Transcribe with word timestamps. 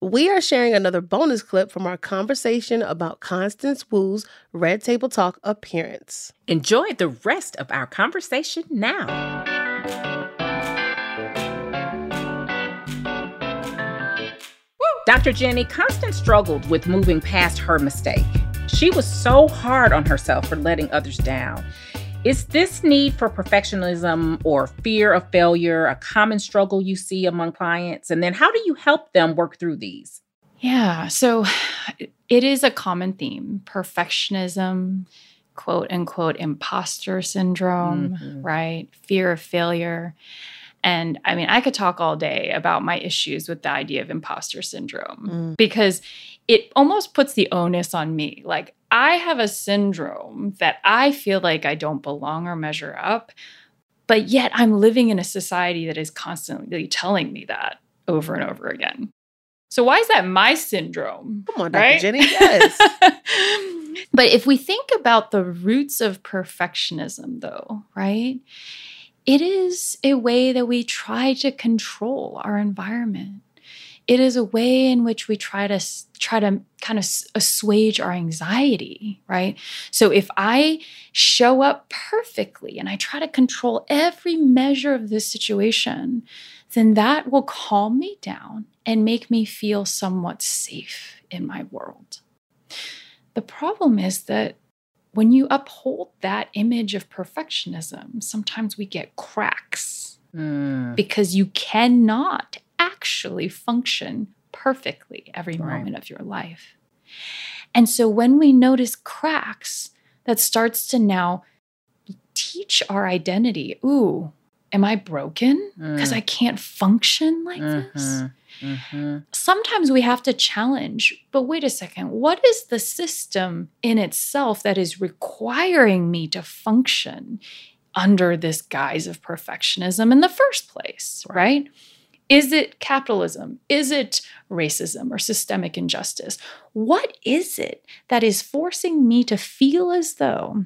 We 0.00 0.28
are 0.28 0.40
sharing 0.40 0.74
another 0.74 1.00
bonus 1.00 1.42
clip 1.42 1.70
from 1.70 1.86
our 1.86 1.96
conversation 1.96 2.82
about 2.82 3.20
Constance 3.20 3.90
Wu's 3.90 4.26
Red 4.52 4.82
Table 4.82 5.08
Talk 5.08 5.38
appearance. 5.42 6.32
Enjoy 6.46 6.92
the 6.98 7.08
rest 7.08 7.56
of 7.56 7.70
our 7.70 7.86
conversation 7.86 8.64
now. 8.68 9.06
Dr. 15.06 15.32
Jenny, 15.32 15.64
Constance 15.64 16.16
struggled 16.16 16.68
with 16.68 16.86
moving 16.86 17.20
past 17.20 17.58
her 17.58 17.78
mistake. 17.78 18.24
She 18.66 18.90
was 18.90 19.06
so 19.06 19.48
hard 19.48 19.92
on 19.92 20.06
herself 20.06 20.48
for 20.48 20.56
letting 20.56 20.90
others 20.90 21.18
down. 21.18 21.64
Is 22.24 22.46
this 22.46 22.82
need 22.82 23.12
for 23.12 23.28
perfectionism 23.28 24.40
or 24.44 24.68
fear 24.68 25.12
of 25.12 25.30
failure 25.30 25.86
a 25.86 25.96
common 25.96 26.38
struggle 26.38 26.80
you 26.80 26.96
see 26.96 27.26
among 27.26 27.52
clients? 27.52 28.10
And 28.10 28.22
then 28.22 28.32
how 28.32 28.50
do 28.50 28.62
you 28.64 28.72
help 28.72 29.12
them 29.12 29.36
work 29.36 29.58
through 29.58 29.76
these? 29.76 30.22
Yeah, 30.60 31.08
so 31.08 31.44
it 32.30 32.42
is 32.42 32.64
a 32.64 32.70
common 32.70 33.12
theme 33.12 33.60
perfectionism, 33.66 35.06
quote 35.54 35.92
unquote, 35.92 36.36
imposter 36.38 37.20
syndrome, 37.20 38.16
mm-hmm. 38.16 38.40
right? 38.40 38.88
Fear 39.06 39.32
of 39.32 39.40
failure. 39.40 40.14
And 40.84 41.18
I 41.24 41.34
mean, 41.34 41.48
I 41.48 41.62
could 41.62 41.72
talk 41.72 41.98
all 41.98 42.14
day 42.14 42.50
about 42.50 42.84
my 42.84 42.98
issues 42.98 43.48
with 43.48 43.62
the 43.62 43.70
idea 43.70 44.02
of 44.02 44.10
imposter 44.10 44.60
syndrome 44.60 45.28
mm. 45.28 45.56
because 45.56 46.02
it 46.46 46.70
almost 46.76 47.14
puts 47.14 47.32
the 47.32 47.48
onus 47.50 47.94
on 47.94 48.14
me. 48.14 48.42
Like, 48.44 48.74
I 48.90 49.14
have 49.14 49.38
a 49.38 49.48
syndrome 49.48 50.54
that 50.60 50.76
I 50.84 51.10
feel 51.10 51.40
like 51.40 51.64
I 51.64 51.74
don't 51.74 52.02
belong 52.02 52.46
or 52.46 52.54
measure 52.54 52.96
up, 53.00 53.32
but 54.06 54.28
yet 54.28 54.52
I'm 54.54 54.78
living 54.78 55.08
in 55.08 55.18
a 55.18 55.24
society 55.24 55.86
that 55.86 55.96
is 55.96 56.10
constantly 56.10 56.86
telling 56.86 57.32
me 57.32 57.46
that 57.46 57.78
over 58.06 58.34
and 58.34 58.48
over 58.48 58.68
again. 58.68 59.10
So 59.70 59.82
why 59.84 59.98
is 59.98 60.08
that 60.08 60.26
my 60.26 60.54
syndrome? 60.54 61.44
Come 61.46 61.62
on, 61.62 61.72
Dr. 61.72 61.80
Right? 61.80 62.00
Jenny. 62.00 62.18
Yes. 62.30 62.78
but 64.12 64.26
if 64.26 64.46
we 64.46 64.58
think 64.58 64.90
about 64.94 65.30
the 65.30 65.42
roots 65.42 66.02
of 66.02 66.22
perfectionism, 66.22 67.40
though, 67.40 67.84
right? 67.96 68.38
It 69.26 69.40
is 69.40 69.98
a 70.04 70.14
way 70.14 70.52
that 70.52 70.66
we 70.66 70.84
try 70.84 71.34
to 71.34 71.50
control 71.50 72.40
our 72.44 72.58
environment. 72.58 73.40
It 74.06 74.20
is 74.20 74.36
a 74.36 74.44
way 74.44 74.86
in 74.86 75.02
which 75.02 75.28
we 75.28 75.36
try 75.36 75.66
to 75.66 75.80
try 76.18 76.40
to 76.40 76.60
kind 76.82 76.98
of 76.98 77.06
assuage 77.34 78.00
our 78.00 78.12
anxiety 78.12 79.22
right? 79.26 79.58
So 79.90 80.10
if 80.10 80.28
i 80.36 80.80
show 81.12 81.62
up 81.62 81.88
perfectly 81.88 82.78
and 82.78 82.88
i 82.88 82.96
try 82.96 83.20
to 83.20 83.28
control 83.28 83.86
every 83.88 84.36
measure 84.36 84.94
of 84.94 85.08
this 85.08 85.26
situation 85.30 86.22
then 86.74 86.94
that 86.94 87.30
will 87.30 87.42
calm 87.42 87.98
me 87.98 88.18
down 88.20 88.66
and 88.84 89.04
make 89.04 89.30
me 89.30 89.44
feel 89.44 89.84
somewhat 89.84 90.42
safe 90.42 91.20
in 91.30 91.46
my 91.46 91.64
world. 91.70 92.20
The 93.34 93.42
problem 93.42 93.98
is 93.98 94.24
that 94.24 94.56
when 95.14 95.32
you 95.32 95.46
uphold 95.50 96.10
that 96.20 96.48
image 96.54 96.94
of 96.94 97.08
perfectionism 97.08 98.22
sometimes 98.22 98.76
we 98.76 98.84
get 98.84 99.16
cracks 99.16 100.18
mm. 100.34 100.94
because 100.96 101.34
you 101.34 101.46
cannot 101.46 102.58
actually 102.78 103.48
function 103.48 104.28
perfectly 104.52 105.30
every 105.34 105.56
right. 105.56 105.78
moment 105.78 105.96
of 105.96 106.08
your 106.08 106.20
life. 106.20 106.74
And 107.74 107.88
so 107.88 108.08
when 108.08 108.38
we 108.38 108.52
notice 108.52 108.96
cracks, 108.96 109.90
that 110.24 110.40
starts 110.40 110.86
to 110.88 110.98
now 110.98 111.42
teach 112.32 112.82
our 112.88 113.06
identity. 113.06 113.78
Ooh, 113.84 114.32
am 114.74 114.84
I 114.84 114.96
broken 114.96 115.70
because 115.78 116.12
mm. 116.12 116.16
I 116.16 116.20
can't 116.20 116.58
function 116.58 117.44
like 117.44 117.62
mm-hmm. 117.62 117.88
this? 117.94 118.22
Mm-hmm. 118.60 119.18
Sometimes 119.32 119.90
we 119.90 120.00
have 120.02 120.22
to 120.24 120.32
challenge, 120.32 121.24
but 121.32 121.42
wait 121.42 121.64
a 121.64 121.70
second, 121.70 122.10
what 122.10 122.44
is 122.44 122.64
the 122.64 122.78
system 122.78 123.70
in 123.82 123.98
itself 123.98 124.62
that 124.62 124.76
is 124.76 125.00
requiring 125.00 126.10
me 126.10 126.28
to 126.28 126.42
function 126.42 127.40
under 127.94 128.36
this 128.36 128.60
guise 128.60 129.06
of 129.06 129.22
perfectionism 129.22 130.10
in 130.10 130.20
the 130.20 130.28
first 130.28 130.68
place, 130.68 131.24
right? 131.30 131.36
right? 131.36 131.68
Is 132.28 132.52
it 132.52 132.80
capitalism? 132.80 133.60
Is 133.68 133.90
it 133.90 134.22
racism 134.50 135.10
or 135.10 135.18
systemic 135.18 135.76
injustice? 135.76 136.38
What 136.72 137.16
is 137.24 137.58
it 137.58 137.84
that 138.08 138.24
is 138.24 138.42
forcing 138.42 139.06
me 139.06 139.24
to 139.24 139.36
feel 139.36 139.92
as 139.92 140.14
though 140.14 140.64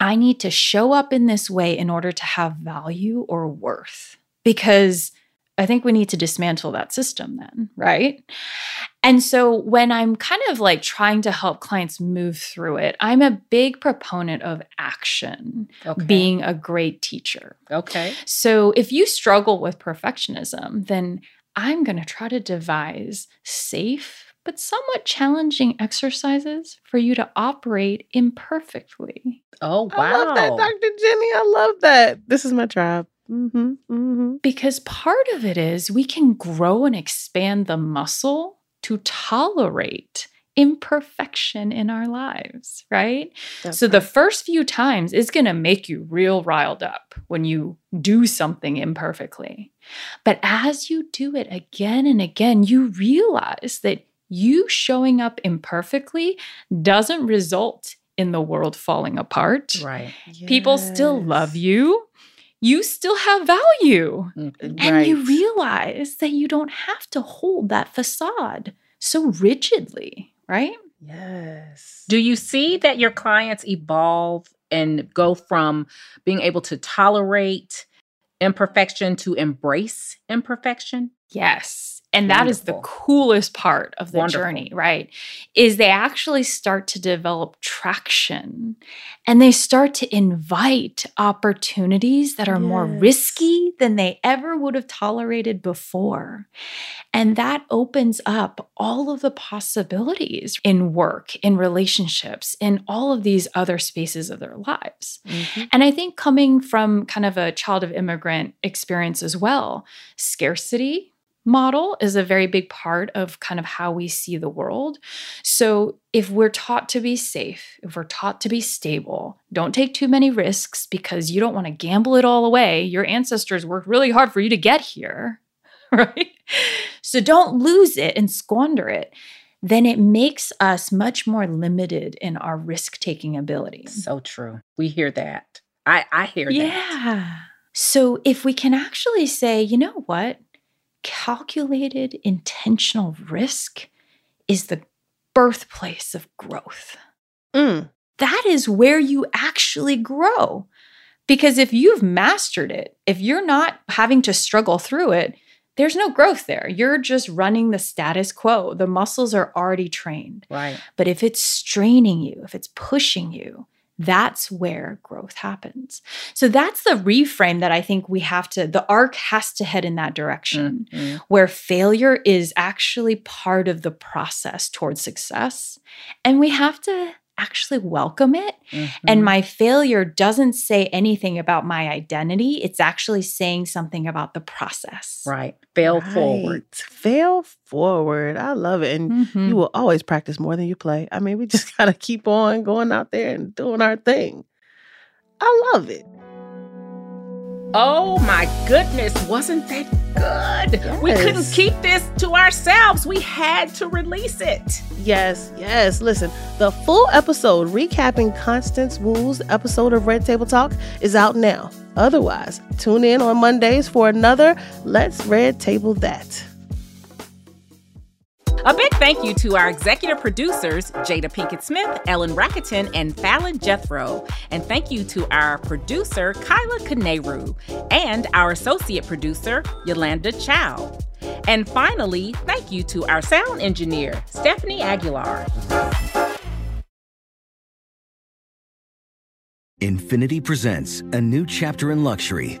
I 0.00 0.16
need 0.16 0.40
to 0.40 0.50
show 0.50 0.92
up 0.92 1.12
in 1.12 1.26
this 1.26 1.50
way 1.50 1.76
in 1.76 1.90
order 1.90 2.10
to 2.10 2.24
have 2.24 2.56
value 2.56 3.26
or 3.28 3.46
worth? 3.46 4.16
Because 4.44 5.12
I 5.58 5.66
think 5.66 5.84
we 5.84 5.92
need 5.92 6.08
to 6.08 6.16
dismantle 6.16 6.72
that 6.72 6.90
system 6.90 7.36
then, 7.36 7.68
right? 7.76 8.24
And 9.02 9.22
so 9.22 9.54
when 9.54 9.92
I'm 9.92 10.16
kind 10.16 10.40
of 10.48 10.58
like 10.58 10.80
trying 10.80 11.20
to 11.22 11.30
help 11.30 11.60
clients 11.60 12.00
move 12.00 12.38
through 12.38 12.78
it, 12.78 12.96
I'm 12.98 13.20
a 13.20 13.42
big 13.50 13.78
proponent 13.78 14.42
of 14.42 14.62
action, 14.78 15.68
okay. 15.84 16.04
being 16.04 16.42
a 16.42 16.54
great 16.54 17.02
teacher. 17.02 17.56
Okay. 17.70 18.14
So 18.24 18.72
if 18.74 18.90
you 18.90 19.04
struggle 19.04 19.60
with 19.60 19.78
perfectionism, 19.78 20.86
then 20.86 21.20
I'm 21.56 21.84
going 21.84 21.98
to 21.98 22.06
try 22.06 22.28
to 22.28 22.40
devise 22.40 23.28
safe 23.44 24.29
but 24.44 24.58
somewhat 24.58 25.04
challenging 25.04 25.76
exercises 25.78 26.78
for 26.84 26.98
you 26.98 27.14
to 27.14 27.30
operate 27.36 28.06
imperfectly. 28.12 29.44
Oh, 29.60 29.84
wow. 29.84 29.90
I 29.96 30.12
love 30.12 30.36
that, 30.36 30.56
Dr. 30.56 30.94
Jenny. 30.98 31.26
I 31.34 31.52
love 31.54 31.80
that. 31.80 32.20
This 32.26 32.44
is 32.44 32.52
my 32.52 32.66
tribe. 32.66 33.06
Mm-hmm. 33.30 33.72
Mm-hmm. 33.90 34.36
Because 34.42 34.80
part 34.80 35.26
of 35.34 35.44
it 35.44 35.56
is 35.56 35.90
we 35.90 36.04
can 36.04 36.34
grow 36.34 36.84
and 36.84 36.96
expand 36.96 37.66
the 37.66 37.76
muscle 37.76 38.58
to 38.82 38.98
tolerate 38.98 40.26
imperfection 40.56 41.70
in 41.70 41.90
our 41.90 42.08
lives, 42.08 42.84
right? 42.90 43.32
That's 43.62 43.78
so 43.78 43.86
the 43.86 44.00
first 44.00 44.44
few 44.44 44.64
times 44.64 45.12
is 45.12 45.30
going 45.30 45.46
to 45.46 45.54
make 45.54 45.88
you 45.88 46.06
real 46.10 46.42
riled 46.42 46.82
up 46.82 47.14
when 47.28 47.44
you 47.44 47.78
do 48.00 48.26
something 48.26 48.76
imperfectly. 48.76 49.72
But 50.24 50.40
as 50.42 50.90
you 50.90 51.08
do 51.12 51.36
it 51.36 51.46
again 51.50 52.06
and 52.06 52.20
again, 52.20 52.64
you 52.64 52.88
realize 52.88 53.80
that 53.82 54.06
you 54.30 54.68
showing 54.68 55.20
up 55.20 55.40
imperfectly 55.44 56.38
doesn't 56.82 57.26
result 57.26 57.96
in 58.16 58.32
the 58.32 58.40
world 58.40 58.76
falling 58.76 59.18
apart. 59.18 59.74
Right. 59.82 60.12
People 60.46 60.78
still 60.78 61.22
love 61.22 61.56
you. 61.56 62.06
You 62.60 62.82
still 62.82 63.16
have 63.16 63.46
value. 63.46 64.30
Mhm. 64.36 64.76
And 64.78 65.06
you 65.06 65.24
realize 65.24 66.16
that 66.16 66.30
you 66.30 66.46
don't 66.46 66.70
have 66.70 67.06
to 67.10 67.20
hold 67.20 67.68
that 67.70 67.94
facade 67.94 68.74
so 68.98 69.26
rigidly, 69.32 70.34
right? 70.48 70.76
Yes. 71.00 72.04
Do 72.08 72.18
you 72.18 72.36
see 72.36 72.76
that 72.76 72.98
your 72.98 73.10
clients 73.10 73.66
evolve 73.66 74.46
and 74.70 75.12
go 75.14 75.34
from 75.34 75.86
being 76.24 76.40
able 76.40 76.60
to 76.60 76.76
tolerate 76.76 77.86
imperfection 78.40 79.16
to 79.16 79.34
embrace 79.34 80.18
imperfection? 80.28 81.12
Yes. 81.30 81.99
And 82.12 82.28
that 82.28 82.48
is 82.48 82.62
the 82.62 82.72
coolest 82.82 83.54
part 83.54 83.94
of 83.98 84.10
the 84.10 84.18
Wonderful. 84.18 84.44
journey, 84.44 84.70
right? 84.72 85.08
Is 85.54 85.76
they 85.76 85.90
actually 85.90 86.42
start 86.42 86.88
to 86.88 87.00
develop 87.00 87.60
traction 87.60 88.76
and 89.26 89.40
they 89.40 89.52
start 89.52 89.94
to 89.94 90.14
invite 90.14 91.06
opportunities 91.18 92.34
that 92.36 92.48
are 92.48 92.58
more 92.58 92.84
risky 92.84 93.72
than 93.78 93.94
they 93.94 94.18
ever 94.24 94.56
would 94.56 94.74
have 94.74 94.88
tolerated 94.88 95.62
before. 95.62 96.48
And 97.12 97.36
that 97.36 97.64
opens 97.70 98.20
up 98.26 98.70
all 98.76 99.10
of 99.10 99.20
the 99.20 99.30
possibilities 99.30 100.58
in 100.64 100.92
work, 100.92 101.36
in 101.36 101.56
relationships, 101.56 102.56
in 102.60 102.82
all 102.88 103.12
of 103.12 103.22
these 103.22 103.46
other 103.54 103.78
spaces 103.78 104.30
of 104.30 104.40
their 104.40 104.56
lives. 104.56 105.20
Mhm. 105.26 105.68
And 105.72 105.84
I 105.84 105.90
think 105.92 106.16
coming 106.16 106.60
from 106.60 107.06
kind 107.06 107.24
of 107.26 107.36
a 107.36 107.52
child 107.52 107.84
of 107.84 107.92
immigrant 107.92 108.54
experience 108.62 109.22
as 109.22 109.36
well, 109.36 109.84
scarcity 110.16 111.12
model 111.44 111.96
is 112.00 112.16
a 112.16 112.22
very 112.22 112.46
big 112.46 112.68
part 112.68 113.10
of 113.14 113.40
kind 113.40 113.58
of 113.58 113.66
how 113.66 113.90
we 113.90 114.08
see 114.08 114.36
the 114.36 114.48
world. 114.48 114.98
So 115.42 115.98
if 116.12 116.30
we're 116.30 116.50
taught 116.50 116.88
to 116.90 117.00
be 117.00 117.16
safe, 117.16 117.78
if 117.82 117.96
we're 117.96 118.04
taught 118.04 118.40
to 118.42 118.48
be 118.48 118.60
stable, 118.60 119.40
don't 119.52 119.74
take 119.74 119.94
too 119.94 120.08
many 120.08 120.30
risks 120.30 120.86
because 120.86 121.30
you 121.30 121.40
don't 121.40 121.54
want 121.54 121.66
to 121.66 121.72
gamble 121.72 122.16
it 122.16 122.24
all 122.24 122.44
away. 122.44 122.82
Your 122.82 123.06
ancestors 123.06 123.64
worked 123.64 123.86
really 123.86 124.10
hard 124.10 124.32
for 124.32 124.40
you 124.40 124.50
to 124.50 124.56
get 124.56 124.80
here, 124.80 125.40
right? 125.92 126.28
So 127.02 127.20
don't 127.20 127.58
lose 127.58 127.96
it 127.96 128.16
and 128.16 128.30
squander 128.30 128.88
it. 128.88 129.14
Then 129.62 129.84
it 129.84 129.98
makes 129.98 130.52
us 130.60 130.90
much 130.90 131.26
more 131.26 131.46
limited 131.46 132.16
in 132.20 132.36
our 132.38 132.56
risk 132.56 132.98
taking 132.98 133.36
ability. 133.36 133.86
So 133.88 134.20
true. 134.20 134.60
We 134.78 134.88
hear 134.88 135.10
that. 135.10 135.60
I, 135.84 136.06
I 136.10 136.26
hear 136.26 136.46
that. 136.46 136.54
Yeah. 136.54 137.36
So 137.72 138.20
if 138.24 138.44
we 138.44 138.52
can 138.52 138.74
actually 138.74 139.26
say, 139.26 139.62
you 139.62 139.76
know 139.76 140.04
what? 140.06 140.38
Calculated 141.02 142.18
intentional 142.22 143.16
risk 143.28 143.88
is 144.48 144.66
the 144.66 144.82
birthplace 145.34 146.14
of 146.14 146.28
growth. 146.36 146.96
Mm. 147.54 147.90
That 148.18 148.42
is 148.46 148.68
where 148.68 148.98
you 148.98 149.26
actually 149.32 149.96
grow. 149.96 150.66
Because 151.26 151.58
if 151.58 151.72
you've 151.72 152.02
mastered 152.02 152.72
it, 152.72 152.96
if 153.06 153.20
you're 153.20 153.44
not 153.44 153.80
having 153.88 154.20
to 154.22 154.34
struggle 154.34 154.78
through 154.78 155.12
it, 155.12 155.36
there's 155.76 155.96
no 155.96 156.10
growth 156.10 156.46
there. 156.46 156.68
You're 156.68 156.98
just 156.98 157.28
running 157.28 157.70
the 157.70 157.78
status 157.78 158.32
quo. 158.32 158.74
The 158.74 158.86
muscles 158.86 159.32
are 159.32 159.52
already 159.56 159.88
trained. 159.88 160.46
Right. 160.50 160.78
But 160.96 161.08
if 161.08 161.22
it's 161.22 161.40
straining 161.40 162.20
you, 162.20 162.42
if 162.44 162.54
it's 162.54 162.68
pushing 162.74 163.32
you, 163.32 163.66
that's 164.00 164.50
where 164.50 164.98
growth 165.02 165.34
happens. 165.36 166.00
So 166.32 166.48
that's 166.48 166.84
the 166.84 166.92
reframe 166.92 167.60
that 167.60 167.70
I 167.70 167.82
think 167.82 168.08
we 168.08 168.20
have 168.20 168.48
to, 168.50 168.66
the 168.66 168.86
arc 168.88 169.14
has 169.14 169.52
to 169.54 169.64
head 169.64 169.84
in 169.84 169.94
that 169.96 170.14
direction 170.14 170.88
Mhm. 170.92 171.20
where 171.28 171.46
failure 171.46 172.16
is 172.24 172.52
actually 172.56 173.16
part 173.16 173.68
of 173.68 173.82
the 173.82 173.90
process 173.90 174.70
towards 174.70 175.02
success. 175.02 175.78
And 176.24 176.40
we 176.40 176.48
have 176.48 176.80
to 176.82 177.12
actually 177.40 177.78
welcome 177.78 178.34
it. 178.34 178.54
And 179.06 179.20
Mhm. 179.22 179.24
my 179.24 179.42
failure 179.42 180.04
doesn't 180.04 180.52
say 180.52 180.86
anything 180.86 181.38
about 181.38 181.64
my 181.66 181.88
identity, 181.88 182.60
it's 182.62 182.80
actually 182.80 183.22
saying 183.22 183.66
something 183.66 184.06
about 184.06 184.34
the 184.34 184.40
process. 184.40 185.22
right. 185.26 185.56
Fail 185.74 186.00
forward. 186.00 186.64
Fail 186.72 187.44
forward. 187.64 188.36
I 188.36 188.52
love 188.52 188.82
it. 188.82 189.00
And 189.00 189.12
Mhm. 189.12 189.48
you 189.48 189.56
will 189.56 189.70
always 189.72 190.02
practice 190.02 190.38
more 190.40 190.56
than 190.56 190.66
you 190.66 190.74
play. 190.76 191.06
I 191.12 191.20
mean, 191.20 191.38
we 191.38 191.46
just 191.46 191.72
gotta 191.78 191.92
keep 191.94 192.26
on 192.28 192.62
going 192.64 192.90
out 192.92 193.12
there 193.12 193.34
and 193.34 193.54
doing 193.54 193.80
our 193.80 193.96
thing. 193.96 194.44
I 195.40 195.70
love 195.72 195.88
it. 195.88 196.04
Oh 197.72 198.18
my 198.20 198.46
goodness, 198.66 199.14
wasn't 199.28 199.68
that 199.68 199.86
good? 200.16 201.02
We 201.02 201.12
couldn't 201.12 201.46
keep 201.52 201.72
this 201.82 202.10
to 202.18 202.32
ourselves. 202.32 203.06
We 203.06 203.20
had 203.20 203.72
to 203.76 203.86
release 203.86 204.40
it. 204.40 204.82
Yes, 204.98 205.52
yes. 205.56 206.00
Listen, 206.00 206.32
the 206.58 206.72
full 206.72 207.06
episode 207.12 207.68
recapping 207.68 208.36
Constance 208.36 208.98
Wu's 208.98 209.40
episode 209.48 209.92
of 209.92 210.08
Red 210.08 210.26
Table 210.26 210.46
Talk 210.46 210.72
is 211.00 211.14
out 211.14 211.36
now. 211.36 211.70
Otherwise, 211.96 212.60
tune 212.78 213.04
in 213.04 213.22
on 213.22 213.36
Mondays 213.36 213.88
for 213.88 214.08
another 214.08 214.56
Let's 214.84 215.24
Red 215.26 215.60
Table 215.60 215.94
That. 215.94 216.44
A 218.66 218.74
big 218.74 218.92
thank 218.96 219.24
you 219.24 219.32
to 219.34 219.56
our 219.56 219.70
executive 219.70 220.20
producers, 220.20 220.90
Jada 220.90 221.32
Pinkett 221.32 221.62
Smith, 221.62 221.98
Ellen 222.06 222.32
Rakieten, 222.32 222.90
and 222.94 223.16
Fallon 223.16 223.58
Jethroe. 223.58 224.28
And 224.50 224.62
thank 224.62 224.90
you 224.90 225.02
to 225.04 225.26
our 225.34 225.56
producer, 225.56 226.34
Kyla 226.34 226.80
Carneiro, 226.80 227.56
and 227.90 228.26
our 228.34 228.50
associate 228.50 229.06
producer, 229.06 229.62
Yolanda 229.86 230.32
Chow. 230.32 230.98
And 231.48 231.66
finally, 231.66 232.34
thank 232.44 232.70
you 232.70 232.82
to 232.84 233.06
our 233.06 233.22
sound 233.22 233.62
engineer, 233.62 234.12
Stepfanie 234.30 234.80
Aguilar. 234.80 235.46
Infiniti 239.80 240.44
presents 240.44 241.00
a 241.00 241.20
new 241.20 241.46
chapter 241.46 241.92
in 241.92 242.04
luxury, 242.04 242.60